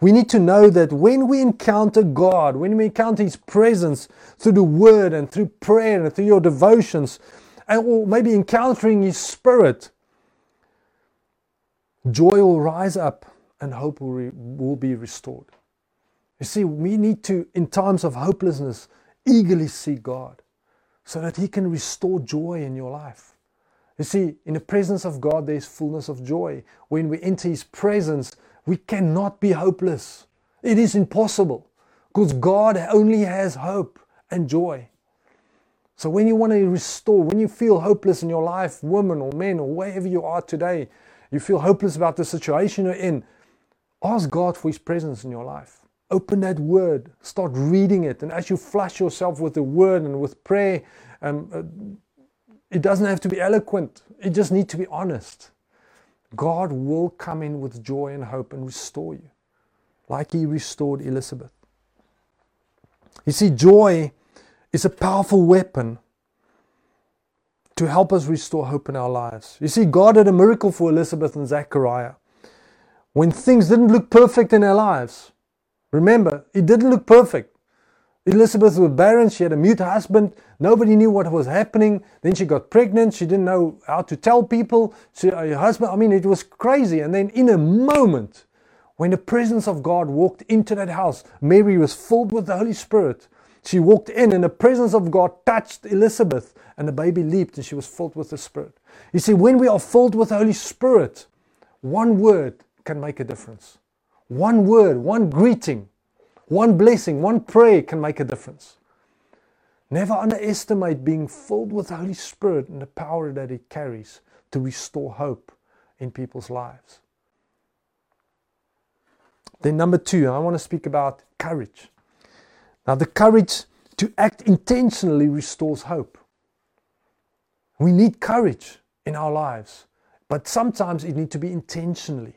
[0.00, 4.06] we need to know that when we encounter God, when we encounter His presence
[4.38, 7.18] through the Word and through prayer and through your devotions,
[7.66, 9.90] and or maybe encountering His Spirit,
[12.08, 13.33] joy will rise up
[13.64, 15.46] and hope will, re- will be restored.
[16.38, 18.88] You see, we need to, in times of hopelessness,
[19.26, 20.42] eagerly seek God
[21.04, 23.32] so that He can restore joy in your life.
[23.98, 26.64] You see, in the presence of God, there is fullness of joy.
[26.88, 30.26] When we enter His presence, we cannot be hopeless.
[30.62, 31.66] It is impossible
[32.08, 33.98] because God only has hope
[34.30, 34.88] and joy.
[35.96, 39.32] So when you want to restore, when you feel hopeless in your life, woman or
[39.32, 40.88] men or wherever you are today,
[41.30, 43.24] you feel hopeless about the situation you're in,
[44.04, 45.80] Ask God for His presence in your life.
[46.10, 50.20] Open that word, start reading it, and as you flush yourself with the word and
[50.20, 50.82] with prayer,
[51.22, 51.62] um, uh,
[52.70, 55.50] it doesn't have to be eloquent, it just needs to be honest.
[56.36, 59.30] God will come in with joy and hope and restore you,
[60.08, 61.52] like He restored Elizabeth.
[63.24, 64.12] You see, joy
[64.72, 65.98] is a powerful weapon
[67.76, 69.56] to help us restore hope in our lives.
[69.60, 72.12] You see, God did a miracle for Elizabeth and Zechariah
[73.14, 75.32] when things didn't look perfect in their lives.
[75.92, 77.56] Remember, it didn't look perfect.
[78.26, 82.02] Elizabeth was barren, she had a mute husband, nobody knew what was happening.
[82.22, 84.94] Then she got pregnant, she didn't know how to tell people.
[85.14, 87.00] She, uh, her husband, I mean, it was crazy.
[87.00, 88.46] And then in a moment,
[88.96, 92.72] when the presence of God walked into that house, Mary was filled with the Holy
[92.72, 93.28] Spirit.
[93.62, 97.64] She walked in, and the presence of God touched Elizabeth, and the baby leaped, and
[97.64, 98.76] she was filled with the Spirit.
[99.12, 101.26] You see, when we are filled with the Holy Spirit,
[101.82, 103.78] one word can make a difference.
[104.28, 105.88] One word, one greeting,
[106.46, 108.76] one blessing, one prayer can make a difference.
[109.90, 114.20] Never underestimate being filled with the Holy Spirit and the power that it carries
[114.52, 115.52] to restore hope
[116.00, 117.00] in people's lives.
[119.62, 121.88] Then, number two, I want to speak about courage.
[122.86, 123.64] Now, the courage
[123.96, 126.18] to act intentionally restores hope.
[127.78, 129.86] We need courage in our lives
[130.28, 132.34] But sometimes it needs to be intentionally.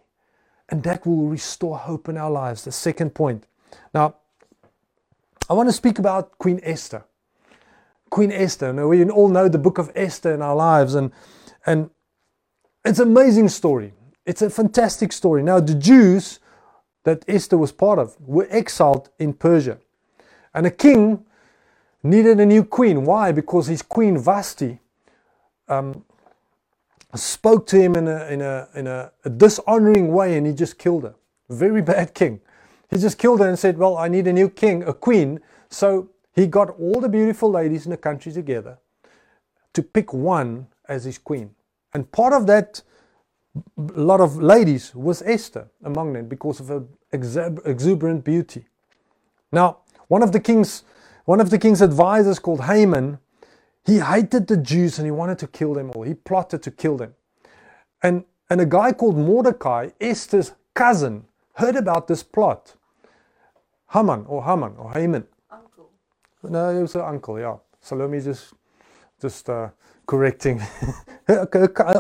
[0.70, 2.64] And that will restore hope in our lives.
[2.64, 3.46] The second point.
[3.94, 4.16] Now,
[5.50, 7.06] I want to speak about Queen Esther.
[8.10, 8.74] Queen Esther.
[8.74, 11.12] Now, we all know the book of Esther in our lives, and,
[11.66, 11.90] and
[12.84, 13.94] it's an amazing story.
[14.26, 15.42] It's a fantastic story.
[15.44, 16.40] Now, the Jews
[17.04, 19.78] that Esther was part of were exiled in Persia.
[20.54, 21.26] And a king
[22.04, 23.06] needed a new queen.
[23.06, 23.32] Why?
[23.32, 24.80] Because his queen Vashti
[25.70, 26.04] um,
[27.16, 30.78] spoke to him in, a, in, a, in a, a dishonoring way and he just
[30.78, 31.16] killed her.
[31.50, 32.42] Very bad king.
[32.90, 35.40] He just killed her and said, Well, I need a new king, a queen.
[35.70, 38.78] So he got all the beautiful ladies in the country together
[39.74, 41.52] to pick one as his queen.
[41.94, 42.82] And part of that
[43.78, 46.84] lot of ladies was Esther among them because of her
[47.66, 48.66] exuberant beauty.
[49.52, 50.84] Now, one of the king's
[51.26, 53.20] one of the king's advisors called Haman,
[53.88, 56.04] he hated the Jews and he wanted to kill them all.
[56.04, 57.16] He plotted to kill them.
[58.04, 62.76] And and a guy called Mordecai, Esther's cousin, heard about this plot.
[63.94, 65.26] Haman or Haman or Haman.
[65.52, 65.92] Uncle.
[66.44, 67.58] No, it was her uncle, yeah.
[67.82, 68.54] Salome just
[69.22, 69.70] just uh,
[70.08, 70.62] correcting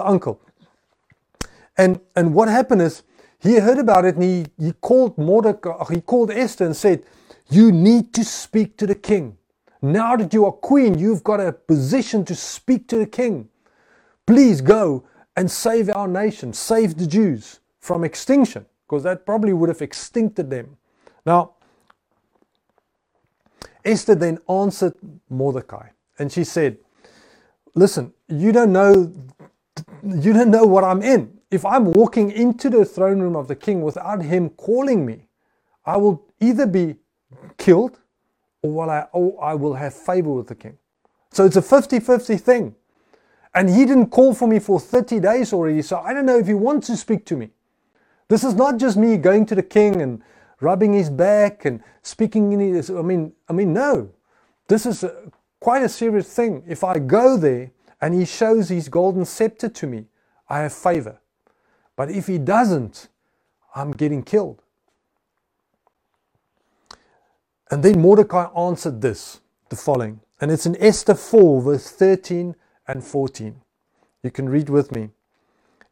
[0.03, 0.41] uncle.
[1.77, 3.03] And and what happened is
[3.39, 7.03] he heard about it and he, he called Mordecai, he called Esther and said,
[7.49, 9.36] You need to speak to the king.
[9.81, 13.49] Now that you are queen, you've got a position to speak to the king.
[14.25, 19.69] Please go and save our nation, save the Jews from extinction, because that probably would
[19.69, 20.77] have extincted them.
[21.25, 21.53] Now,
[23.85, 24.93] Esther then answered
[25.29, 26.77] Mordecai and she said,
[27.75, 29.13] Listen, you don't know
[30.03, 31.37] you don't know what I'm in.
[31.51, 35.27] If I'm walking into the throne room of the king without him calling me,
[35.85, 36.95] I will either be
[37.57, 37.99] killed
[38.67, 40.77] or, will I, or I will have favor with the king.
[41.31, 42.75] So it's a 50 50 thing.
[43.53, 46.47] And he didn't call for me for 30 days already, so I don't know if
[46.47, 47.49] he wants to speak to me.
[48.27, 50.21] This is not just me going to the king and
[50.59, 52.89] rubbing his back and speaking in his.
[52.89, 54.09] I mean, I mean, no.
[54.67, 56.63] This is a, quite a serious thing.
[56.67, 60.05] If I go there and he shows his golden scepter to me,
[60.49, 61.19] I have favor.
[61.95, 63.07] But if he doesn't,
[63.75, 64.61] I'm getting killed.
[67.69, 70.21] And then Mordecai answered this, the following.
[70.39, 72.55] And it's in Esther 4, verse 13
[72.87, 73.61] and 14.
[74.23, 75.09] You can read with me.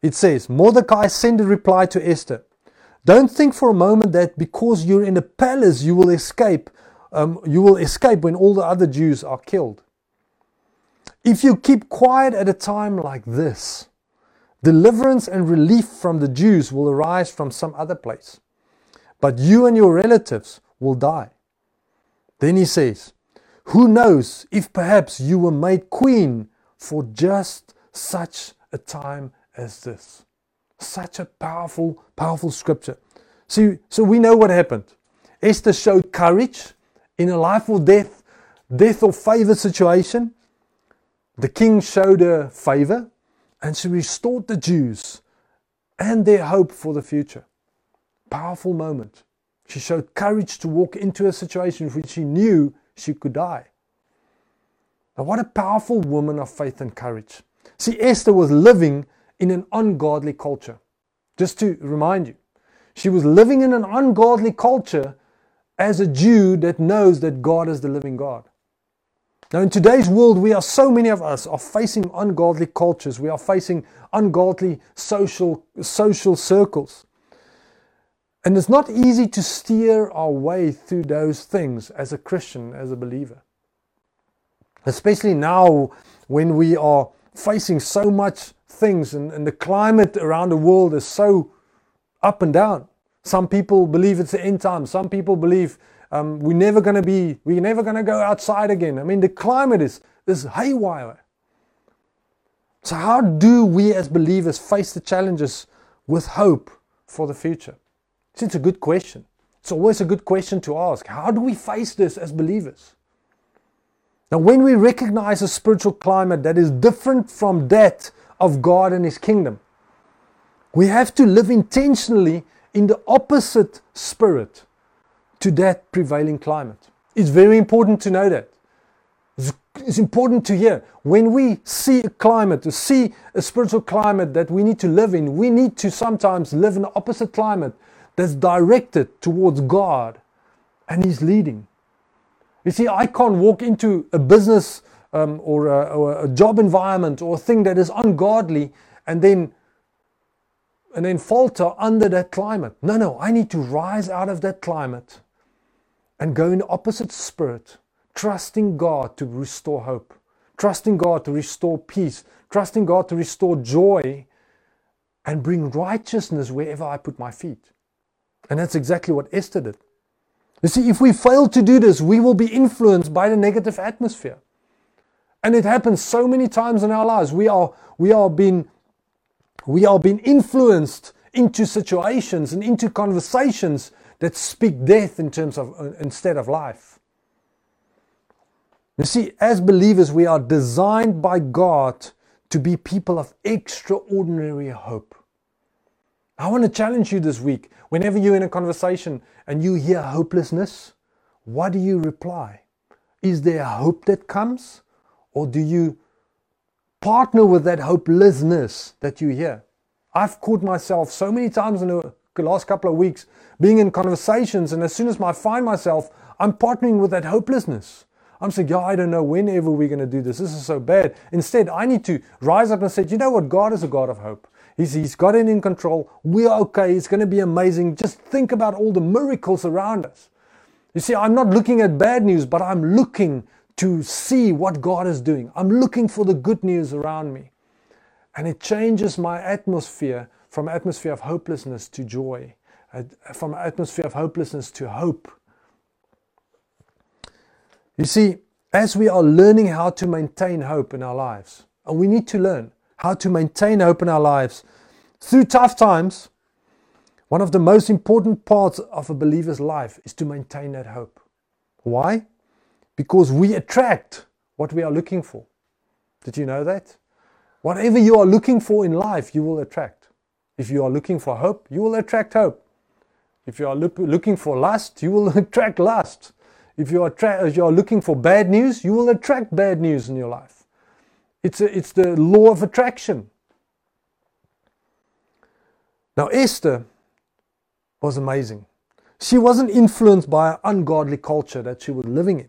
[0.02, 2.44] It says, Mordecai sent a reply to Esther.
[3.04, 6.70] Don't think for a moment that because you're in a palace you will escape.
[7.12, 9.82] Um, you will escape when all the other Jews are killed.
[11.24, 13.88] If you keep quiet at a time like this,
[14.62, 18.40] deliverance and relief from the Jews will arise from some other place.
[19.20, 21.30] But you and your relatives will die.
[22.38, 23.12] Then he says,
[23.66, 30.24] Who knows if perhaps you were made queen for just such a time as this?
[30.78, 32.98] Such a powerful, powerful scripture.
[33.48, 34.84] See, so we know what happened.
[35.42, 36.72] Esther showed courage
[37.18, 38.22] in a life or death,
[38.74, 40.32] death or favor situation.
[41.38, 43.10] The king showed her favor
[43.62, 45.22] and she restored the Jews
[45.98, 47.46] and their hope for the future.
[48.30, 49.22] Powerful moment.
[49.66, 53.66] She showed courage to walk into a situation in which she knew she could die.
[55.16, 57.42] Now, what a powerful woman of faith and courage.
[57.78, 59.06] See, Esther was living
[59.40, 60.78] in an ungodly culture.
[61.36, 62.36] Just to remind you,
[62.94, 65.16] she was living in an ungodly culture
[65.78, 68.44] as a Jew that knows that God is the living God.
[69.52, 73.20] Now, in today's world, we are so many of us are facing ungodly cultures.
[73.20, 77.06] We are facing ungodly social, social circles.
[78.46, 82.92] And it's not easy to steer our way through those things as a Christian, as
[82.92, 83.42] a believer.
[84.84, 85.90] Especially now
[86.28, 91.04] when we are facing so much things and, and the climate around the world is
[91.04, 91.50] so
[92.22, 92.86] up and down.
[93.24, 94.86] Some people believe it's the end time.
[94.86, 95.76] Some people believe
[96.12, 99.00] um, we're never going to be, we're never going to go outside again.
[99.00, 101.24] I mean, the climate is, is haywire.
[102.84, 105.66] So, how do we as believers face the challenges
[106.06, 106.70] with hope
[107.08, 107.74] for the future?
[108.40, 109.24] It's a good question.
[109.60, 111.06] It's always a good question to ask.
[111.06, 112.94] How do we face this as believers?
[114.30, 119.04] Now, when we recognize a spiritual climate that is different from that of God and
[119.04, 119.60] His kingdom,
[120.74, 122.44] we have to live intentionally
[122.74, 124.64] in the opposite spirit
[125.40, 126.88] to that prevailing climate.
[127.14, 128.50] It's very important to know that.
[129.76, 130.84] It's important to hear.
[131.02, 135.14] When we see a climate, to see a spiritual climate that we need to live
[135.14, 137.72] in, we need to sometimes live in the opposite climate
[138.16, 140.20] that's directed towards God
[140.88, 141.66] and He's leading.
[142.64, 147.22] You see, I can't walk into a business um, or, a, or, a, job environment
[147.22, 148.72] or a thing that is ungodly
[149.06, 149.52] and then
[150.94, 152.74] and then falter under that climate.
[152.80, 155.20] No, no, I need to rise out of that climate
[156.18, 157.76] and go in the opposite spirit,
[158.14, 160.14] trusting God to restore hope,
[160.56, 164.26] trusting God to restore peace, trusting God to restore joy
[165.26, 167.72] and bring righteousness wherever I put my feet.
[168.48, 169.76] And that's exactly what Esther did.
[170.62, 173.78] You see, if we fail to do this, we will be influenced by the negative
[173.78, 174.38] atmosphere.
[175.42, 177.32] And it happens so many times in our lives.
[177.32, 178.68] We are, we are being,
[179.66, 185.74] we are being influenced into situations and into conversations that speak death in terms of
[185.78, 186.98] uh, instead of life.
[188.96, 192.08] You see, as believers, we are designed by God
[192.48, 195.14] to be people of extraordinary hope.
[196.38, 197.70] I want to challenge you this week.
[197.88, 200.92] Whenever you're in a conversation and you hear hopelessness,
[201.44, 202.62] what do you reply?
[203.22, 204.82] Is there hope that comes?
[205.32, 205.98] Or do you
[207.00, 209.64] partner with that hopelessness that you hear?
[210.14, 213.26] I've caught myself so many times in the last couple of weeks
[213.60, 218.04] being in conversations, and as soon as I find myself, I'm partnering with that hopelessness.
[218.40, 220.38] I'm saying, yeah, I don't know whenever we're going to do this.
[220.38, 221.16] This is so bad.
[221.32, 223.48] Instead, I need to rise up and say, you know what?
[223.48, 224.46] God is a God of hope.
[224.76, 226.10] He's, he's got it in control.
[226.22, 226.94] We're okay.
[226.94, 227.96] It's going to be amazing.
[227.96, 230.28] Just think about all the miracles around us.
[230.94, 235.06] You see, I'm not looking at bad news, but I'm looking to see what God
[235.06, 235.50] is doing.
[235.54, 237.50] I'm looking for the good news around me.
[238.36, 242.54] And it changes my atmosphere from atmosphere of hopelessness to joy,
[242.92, 243.02] uh,
[243.34, 245.30] from atmosphere of hopelessness to hope.
[247.96, 248.36] You see,
[248.72, 252.38] as we are learning how to maintain hope in our lives, and we need to
[252.38, 254.64] learn how to maintain hope in our lives
[255.20, 256.28] through tough times,
[257.28, 261.20] one of the most important parts of a believer's life is to maintain that hope.
[261.82, 262.26] Why?
[262.94, 265.44] Because we attract what we are looking for.
[266.24, 266.96] Did you know that?
[267.62, 270.08] Whatever you are looking for in life, you will attract.
[270.56, 272.64] If you are looking for hope, you will attract hope.
[273.46, 276.32] If you are look, looking for lust, you will attract lust.
[276.76, 279.80] If you are, tra- if you are looking for bad news, you will attract bad
[279.80, 280.55] news in your life.
[281.46, 283.30] It's, a, it's the law of attraction.
[286.16, 286.84] Now, Esther
[288.02, 288.66] was amazing.
[289.20, 292.48] She wasn't influenced by an ungodly culture that she was living in.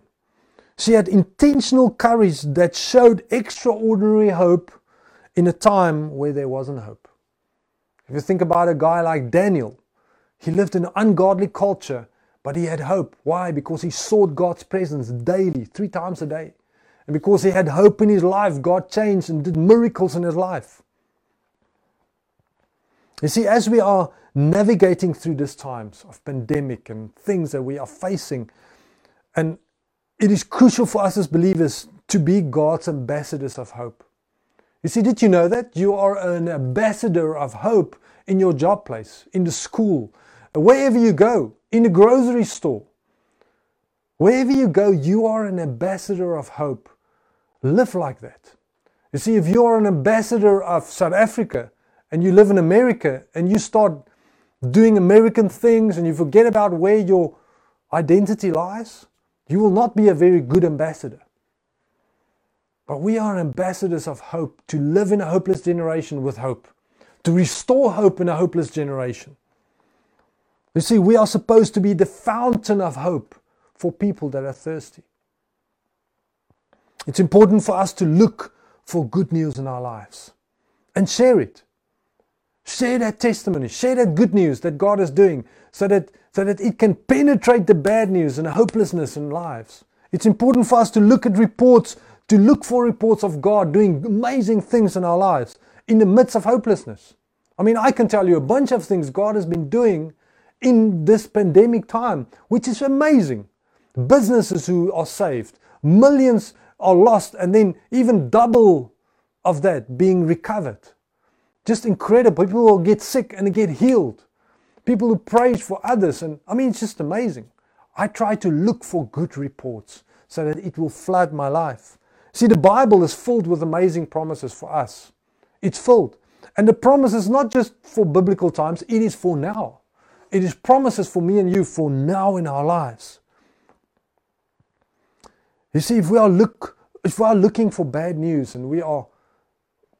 [0.79, 4.71] She had intentional courage that showed extraordinary hope
[5.35, 7.07] in a time where there wasn't hope.
[8.07, 9.79] If you think about a guy like Daniel,
[10.39, 12.07] he lived in an ungodly culture
[12.41, 13.13] but he had hope.
[13.23, 13.51] Why?
[13.51, 16.53] Because he sought God's presence daily, three times a day.
[17.07, 20.35] And because he had hope in his life, God changed and did miracles in his
[20.35, 20.81] life.
[23.21, 27.79] You see, as we are navigating through these times of pandemic and things that we
[27.79, 28.49] are facing,
[29.35, 29.57] and
[30.19, 34.03] it is crucial for us as believers to be God's ambassadors of hope.
[34.83, 35.75] You see, did you know that?
[35.75, 37.95] You are an ambassador of hope
[38.27, 40.13] in your job place, in the school,
[40.53, 42.83] wherever you go in a grocery store.
[44.17, 46.89] Wherever you go, you are an ambassador of hope.
[47.61, 48.51] Live like that.
[49.13, 51.71] You see, if you are an ambassador of South Africa
[52.11, 53.93] and you live in America and you start
[54.71, 57.35] doing American things and you forget about where your
[57.93, 59.05] identity lies,
[59.47, 61.21] you will not be a very good ambassador.
[62.85, 66.67] But we are ambassadors of hope to live in a hopeless generation with hope,
[67.23, 69.35] to restore hope in a hopeless generation.
[70.73, 73.35] You see, we are supposed to be the fountain of hope
[73.75, 75.03] for people that are thirsty.
[77.07, 78.53] It's important for us to look
[78.85, 80.31] for good news in our lives
[80.95, 81.63] and share it.
[82.65, 86.59] Share that testimony, share that good news that God is doing so that, so that
[86.59, 89.85] it can penetrate the bad news and the hopelessness in lives.
[90.11, 91.95] It's important for us to look at reports,
[92.27, 96.35] to look for reports of God doing amazing things in our lives in the midst
[96.35, 97.13] of hopelessness.
[97.57, 100.13] I mean, I can tell you a bunch of things God has been doing
[100.61, 103.47] in this pandemic time, which is amazing.
[104.07, 108.93] Businesses who are saved, millions are lost, and then even double
[109.43, 110.79] of that being recovered.
[111.65, 112.45] Just incredible.
[112.45, 114.25] People will get sick and get healed.
[114.85, 117.51] People who pray for others, and I mean, it's just amazing.
[117.97, 121.97] I try to look for good reports so that it will flood my life.
[122.31, 125.11] See, the Bible is filled with amazing promises for us.
[125.61, 126.17] It's filled.
[126.55, 129.79] And the promise is not just for biblical times, it is for now.
[130.31, 133.19] It is promises for me and you for now in our lives.
[135.77, 138.81] You see, if we are look if we are looking for bad news and we
[138.81, 139.05] are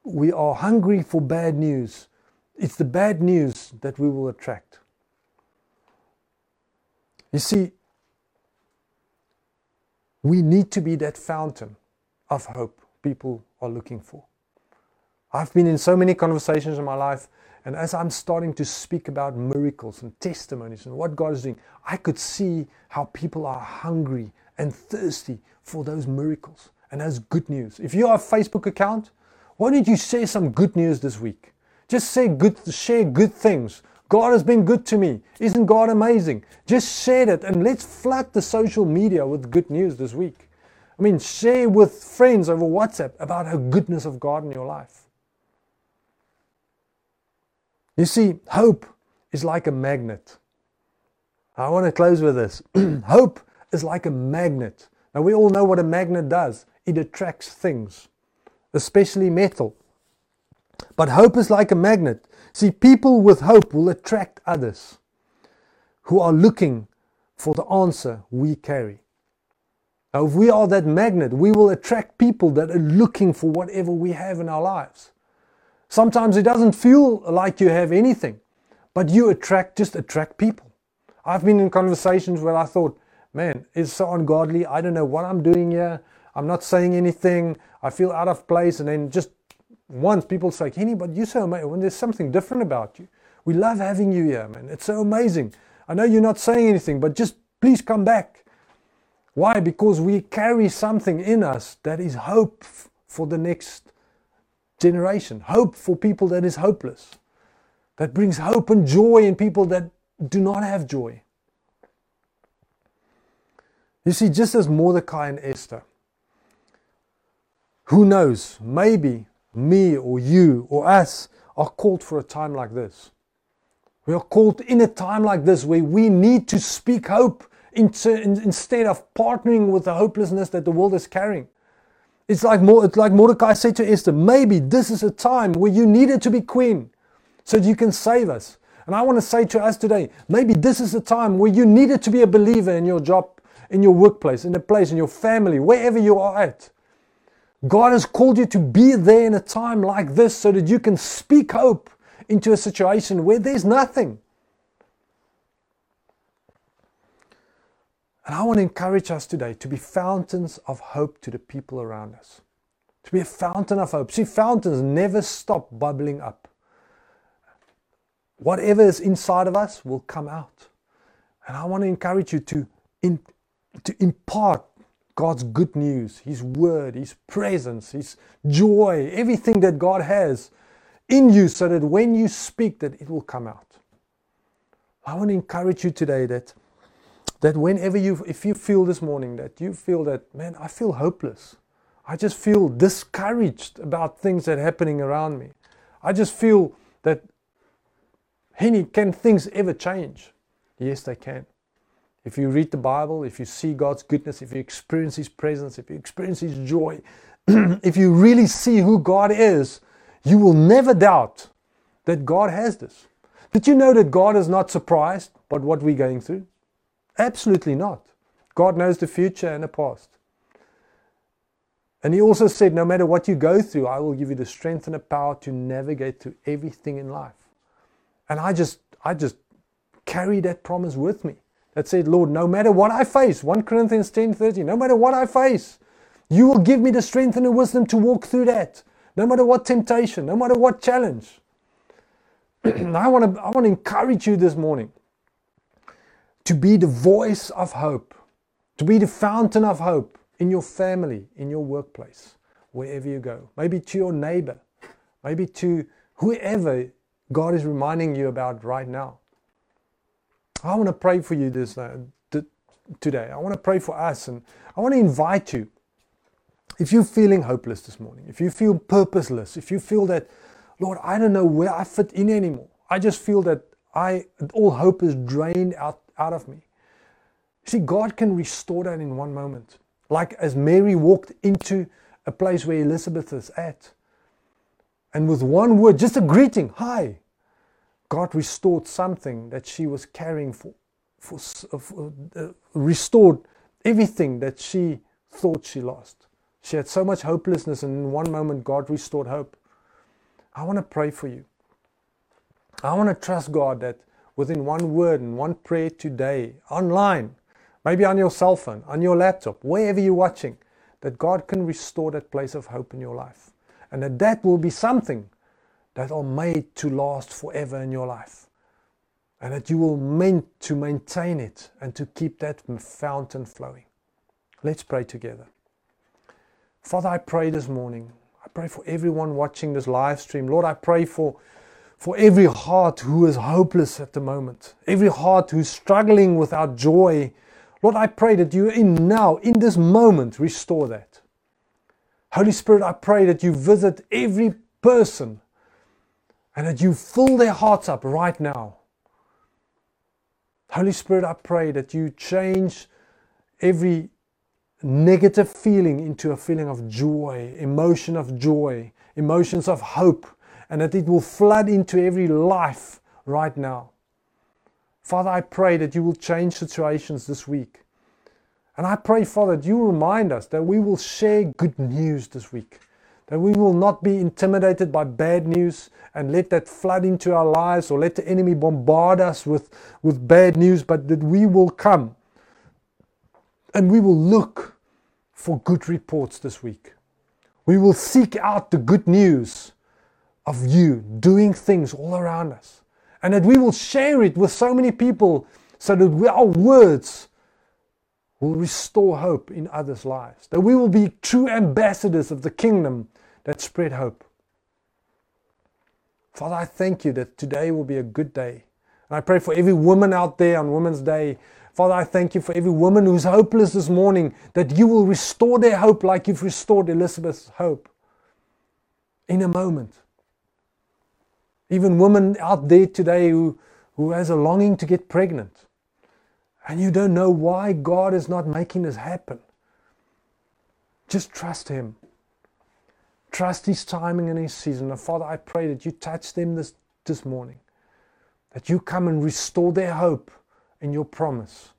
[0.04, 2.08] we are hungry for bad news,
[2.56, 4.80] it's the bad news that we will attract.
[7.32, 7.74] You see,
[10.24, 11.76] we need to be that fountain
[12.32, 14.24] of hope people are looking for.
[15.32, 17.28] I've been in so many conversations in my life,
[17.66, 21.60] and as I'm starting to speak about miracles and testimonies and what God is doing,
[21.86, 27.47] I could see how people are hungry and thirsty for those miracles and those good
[27.49, 27.80] news.
[27.80, 29.12] If you have a Facebook account,
[29.58, 31.53] why don't you share some good news this week?
[31.88, 33.82] Just say good, share good things.
[34.10, 35.22] God has been good to me.
[35.39, 36.43] Isn't God amazing?
[36.66, 40.49] Just share it and let's flood the social media with good news this week.
[40.97, 45.03] I mean, share with friends over WhatsApp about the goodness of God in your life.
[47.95, 48.86] You see, hope
[49.32, 50.38] is like a magnet.
[51.58, 52.62] I want to close with this.
[53.05, 53.39] hope
[53.72, 54.88] is like a magnet.
[55.13, 58.07] Now, we all know what a magnet does it attracts things,
[58.74, 59.76] especially metal.
[60.95, 62.26] But hope is like a magnet.
[62.53, 64.99] See, people with hope will attract others
[66.03, 66.88] who are looking
[67.36, 68.99] for the answer we carry.
[70.13, 73.91] Now, if we are that magnet, we will attract people that are looking for whatever
[73.91, 75.11] we have in our lives.
[75.89, 78.39] Sometimes it doesn't feel like you have anything,
[78.93, 80.72] but you attract, just attract people.
[81.26, 82.97] I've been in conversations where I thought,
[83.34, 84.66] man, it's so ungodly.
[84.66, 86.02] I don't know what I'm doing here.
[86.36, 87.58] I'm not saying anything.
[87.82, 88.80] I feel out of place.
[88.80, 89.30] And then just
[89.90, 91.70] once people say, Kenny, but you're so amazing.
[91.70, 93.08] When there's something different about you.
[93.46, 94.68] We love having you here, man.
[94.70, 95.54] It's so amazing.
[95.88, 98.44] I know you're not saying anything, but just please come back.
[99.34, 99.60] Why?
[99.60, 102.66] Because we carry something in us that is hope
[103.08, 103.92] for the next
[104.80, 107.18] generation, hope for people that is hopeless,
[107.98, 109.90] that brings hope and joy in people that
[110.28, 111.22] do not have joy.
[114.08, 115.84] You see, just as Mordecai and Esther,
[117.84, 121.28] who knows, maybe me or you or us
[121.58, 123.12] are called for a time like this.
[124.05, 127.43] We are called in a time like this where we need to speak hope
[127.74, 131.49] instead of partnering with the hopelessness that the world is carrying.
[132.30, 135.86] It's like, it's like Mordecai said to Esther, maybe this is a time where you
[135.86, 136.91] needed to be queen
[137.43, 138.58] so that you can save us.
[138.86, 141.66] And I want to say to us today, maybe this is a time where you
[141.66, 143.32] needed to be a believer in your job,
[143.70, 146.70] in your workplace, in a place, in your family, wherever you are at.
[147.68, 150.80] God has called you to be there in a time like this so that you
[150.80, 151.89] can speak hope
[152.30, 154.20] into a situation where there's nothing.
[158.26, 161.82] And I want to encourage us today to be fountains of hope to the people
[161.82, 162.41] around us.
[163.03, 164.11] To be a fountain of hope.
[164.11, 166.49] See, fountains never stop bubbling up.
[168.36, 170.68] Whatever is inside of us will come out.
[171.47, 172.68] And I want to encourage you to,
[173.01, 173.20] in,
[173.84, 174.65] to impart
[175.15, 180.51] God's good news, His word, His presence, His joy, everything that God has
[181.09, 183.78] in you so that when you speak that it will come out.
[185.05, 186.53] I want to encourage you today that
[187.41, 190.93] that whenever you if you feel this morning that you feel that man I feel
[190.93, 191.55] hopeless.
[192.07, 195.49] I just feel discouraged about things that are happening around me.
[196.03, 197.24] I just feel that
[198.53, 200.34] Henny, can things ever change?
[200.80, 201.45] Yes, they can.
[202.28, 205.80] If you read the Bible, if you see God's goodness, if you experience His presence,
[205.80, 207.00] if you experience His joy,
[207.48, 209.80] if you really see who God is,
[210.26, 211.48] you will never doubt
[212.04, 213.06] that God has this.
[213.54, 216.46] Did you know that God is not surprised by what we're going through?
[217.18, 218.02] Absolutely not.
[218.56, 220.10] God knows the future and the past.
[222.04, 224.46] And He also said, no matter what you go through, I will give you the
[224.46, 227.40] strength and the power to navigate through everything in life.
[228.28, 229.38] And I just, I just
[230.06, 231.38] carry that promise with me
[231.78, 235.14] that said, Lord, no matter what I face, 1 Corinthians 10 30, no matter what
[235.14, 235.78] I face,
[236.28, 238.82] you will give me the strength and the wisdom to walk through that,
[239.16, 241.40] no matter what temptation, no matter what challenge.
[242.64, 244.92] I want to I want to encourage you this morning
[246.46, 248.16] to be the voice of hope,
[248.80, 252.38] to be the fountain of hope in your family, in your workplace,
[252.72, 253.52] wherever you go.
[253.56, 254.60] Maybe to your neighbor,
[255.24, 256.88] maybe to whoever
[257.32, 259.20] God is reminding you about right now.
[260.64, 261.97] I want to pray for you this uh,
[262.99, 263.30] today.
[263.32, 264.41] I want to pray for us, and
[264.76, 265.68] I want to invite you.
[266.80, 270.30] If you're feeling hopeless this morning, if you feel purposeless, if you feel that,
[270.80, 272.68] Lord, I don't know where I fit in anymore.
[272.89, 273.64] I just feel that
[273.95, 276.62] I all hope is drained out, out of me.
[277.66, 279.78] See, God can restore that in one moment.
[280.10, 281.88] Like as Mary walked into
[282.26, 283.91] a place where Elizabeth is at.
[285.14, 287.20] And with one word, just a greeting, hi,
[288.10, 290.74] God restored something that she was carrying for,
[291.20, 293.39] for, for uh, restored
[293.84, 294.99] everything that she
[295.32, 296.28] thought she lost.
[296.62, 299.55] She had so much hopelessness, and in one moment, God restored hope.
[300.55, 301.45] I want to pray for you.
[302.84, 303.99] I want to trust God that
[304.36, 307.36] within one word and one prayer today, online,
[307.86, 310.58] maybe on your cell phone, on your laptop, wherever you're watching,
[311.01, 313.51] that God can restore that place of hope in your life.
[313.91, 315.30] and that that will be something
[315.98, 318.45] that are made to last forever in your life.
[319.41, 323.86] And that you will meant to maintain it and to keep that fountain flowing.
[324.62, 325.48] Let's pray together.
[326.84, 328.12] Father, I pray this morning.
[328.45, 330.48] I pray for everyone watching this live stream.
[330.48, 331.36] Lord, I pray for,
[331.98, 337.34] for every heart who is hopeless at the moment, every heart who's struggling without joy.
[337.82, 341.22] Lord, I pray that you in now, in this moment, restore that.
[342.34, 345.41] Holy Spirit, I pray that you visit every person
[346.58, 348.78] and that you fill their hearts up right now.
[350.72, 352.88] Holy Spirit, I pray that you change
[353.62, 354.10] every
[354.82, 360.26] negative feeling into a feeling of joy, emotion of joy, emotions of hope,
[360.68, 363.91] and that it will flood into every life right now.
[365.03, 367.84] Father, I pray that you will change situations this week.
[368.76, 372.51] And I pray, Father, that you remind us that we will share good news this
[372.51, 372.80] week,
[373.28, 377.46] that we will not be intimidated by bad news and let that flood into our
[377.46, 379.70] lives or let the enemy bombard us with,
[380.02, 382.16] with bad news, but that we will come
[383.74, 384.76] and we will look
[385.34, 386.94] for good reports this week.
[387.66, 389.74] We will seek out the good news
[390.46, 392.82] of you doing things all around us.
[393.22, 395.46] And that we will share it with so many people
[395.80, 397.28] so that we, our words
[398.40, 400.48] will restore hope in others' lives.
[400.48, 403.10] That we will be true ambassadors of the kingdom
[403.48, 404.26] that spread hope.
[406.34, 408.66] Father, I thank you that today will be a good day.
[409.10, 411.38] And I pray for every woman out there on Women's Day.
[411.74, 415.60] Father, I thank you for every woman who's hopeless this morning, that you will restore
[415.60, 417.88] their hope like you've restored Elizabeth's hope
[419.30, 419.93] in a moment.
[421.70, 423.58] Even women out there today who,
[423.95, 425.66] who has a longing to get pregnant.
[426.68, 429.39] And you don't know why God is not making this happen.
[431.08, 431.95] Just trust Him.
[433.32, 434.92] Trust His timing and His season.
[434.92, 436.74] And Father, I pray that you touch them this,
[437.06, 437.60] this morning,
[438.52, 440.32] that you come and restore their hope
[440.82, 441.70] in your promise.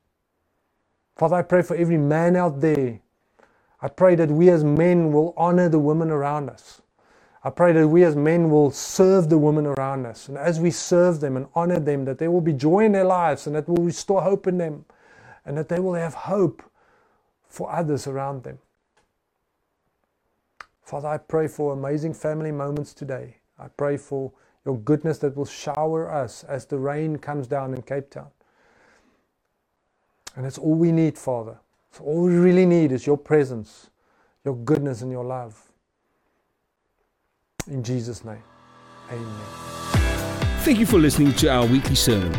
[1.17, 2.99] Father, I pray for every man out there.
[3.81, 6.81] I pray that we as men will honor the women around us.
[7.43, 10.27] I pray that we as men will serve the women around us.
[10.27, 13.05] And as we serve them and honor them, that there will be joy in their
[13.05, 14.85] lives and that will restore hope in them.
[15.45, 16.61] And that they will have hope
[17.47, 18.59] for others around them.
[20.89, 23.35] Father, I pray for amazing family moments today.
[23.59, 24.31] I pray for
[24.65, 28.29] your goodness that will shower us as the rain comes down in Cape Town.
[30.35, 31.59] And that's all we need, Father.
[31.91, 33.91] So all we really need is your presence,
[34.43, 35.61] your goodness, and your love.
[37.67, 38.41] In Jesus' name,
[39.11, 39.45] amen.
[40.63, 42.33] Thank you for listening to our weekly sermon.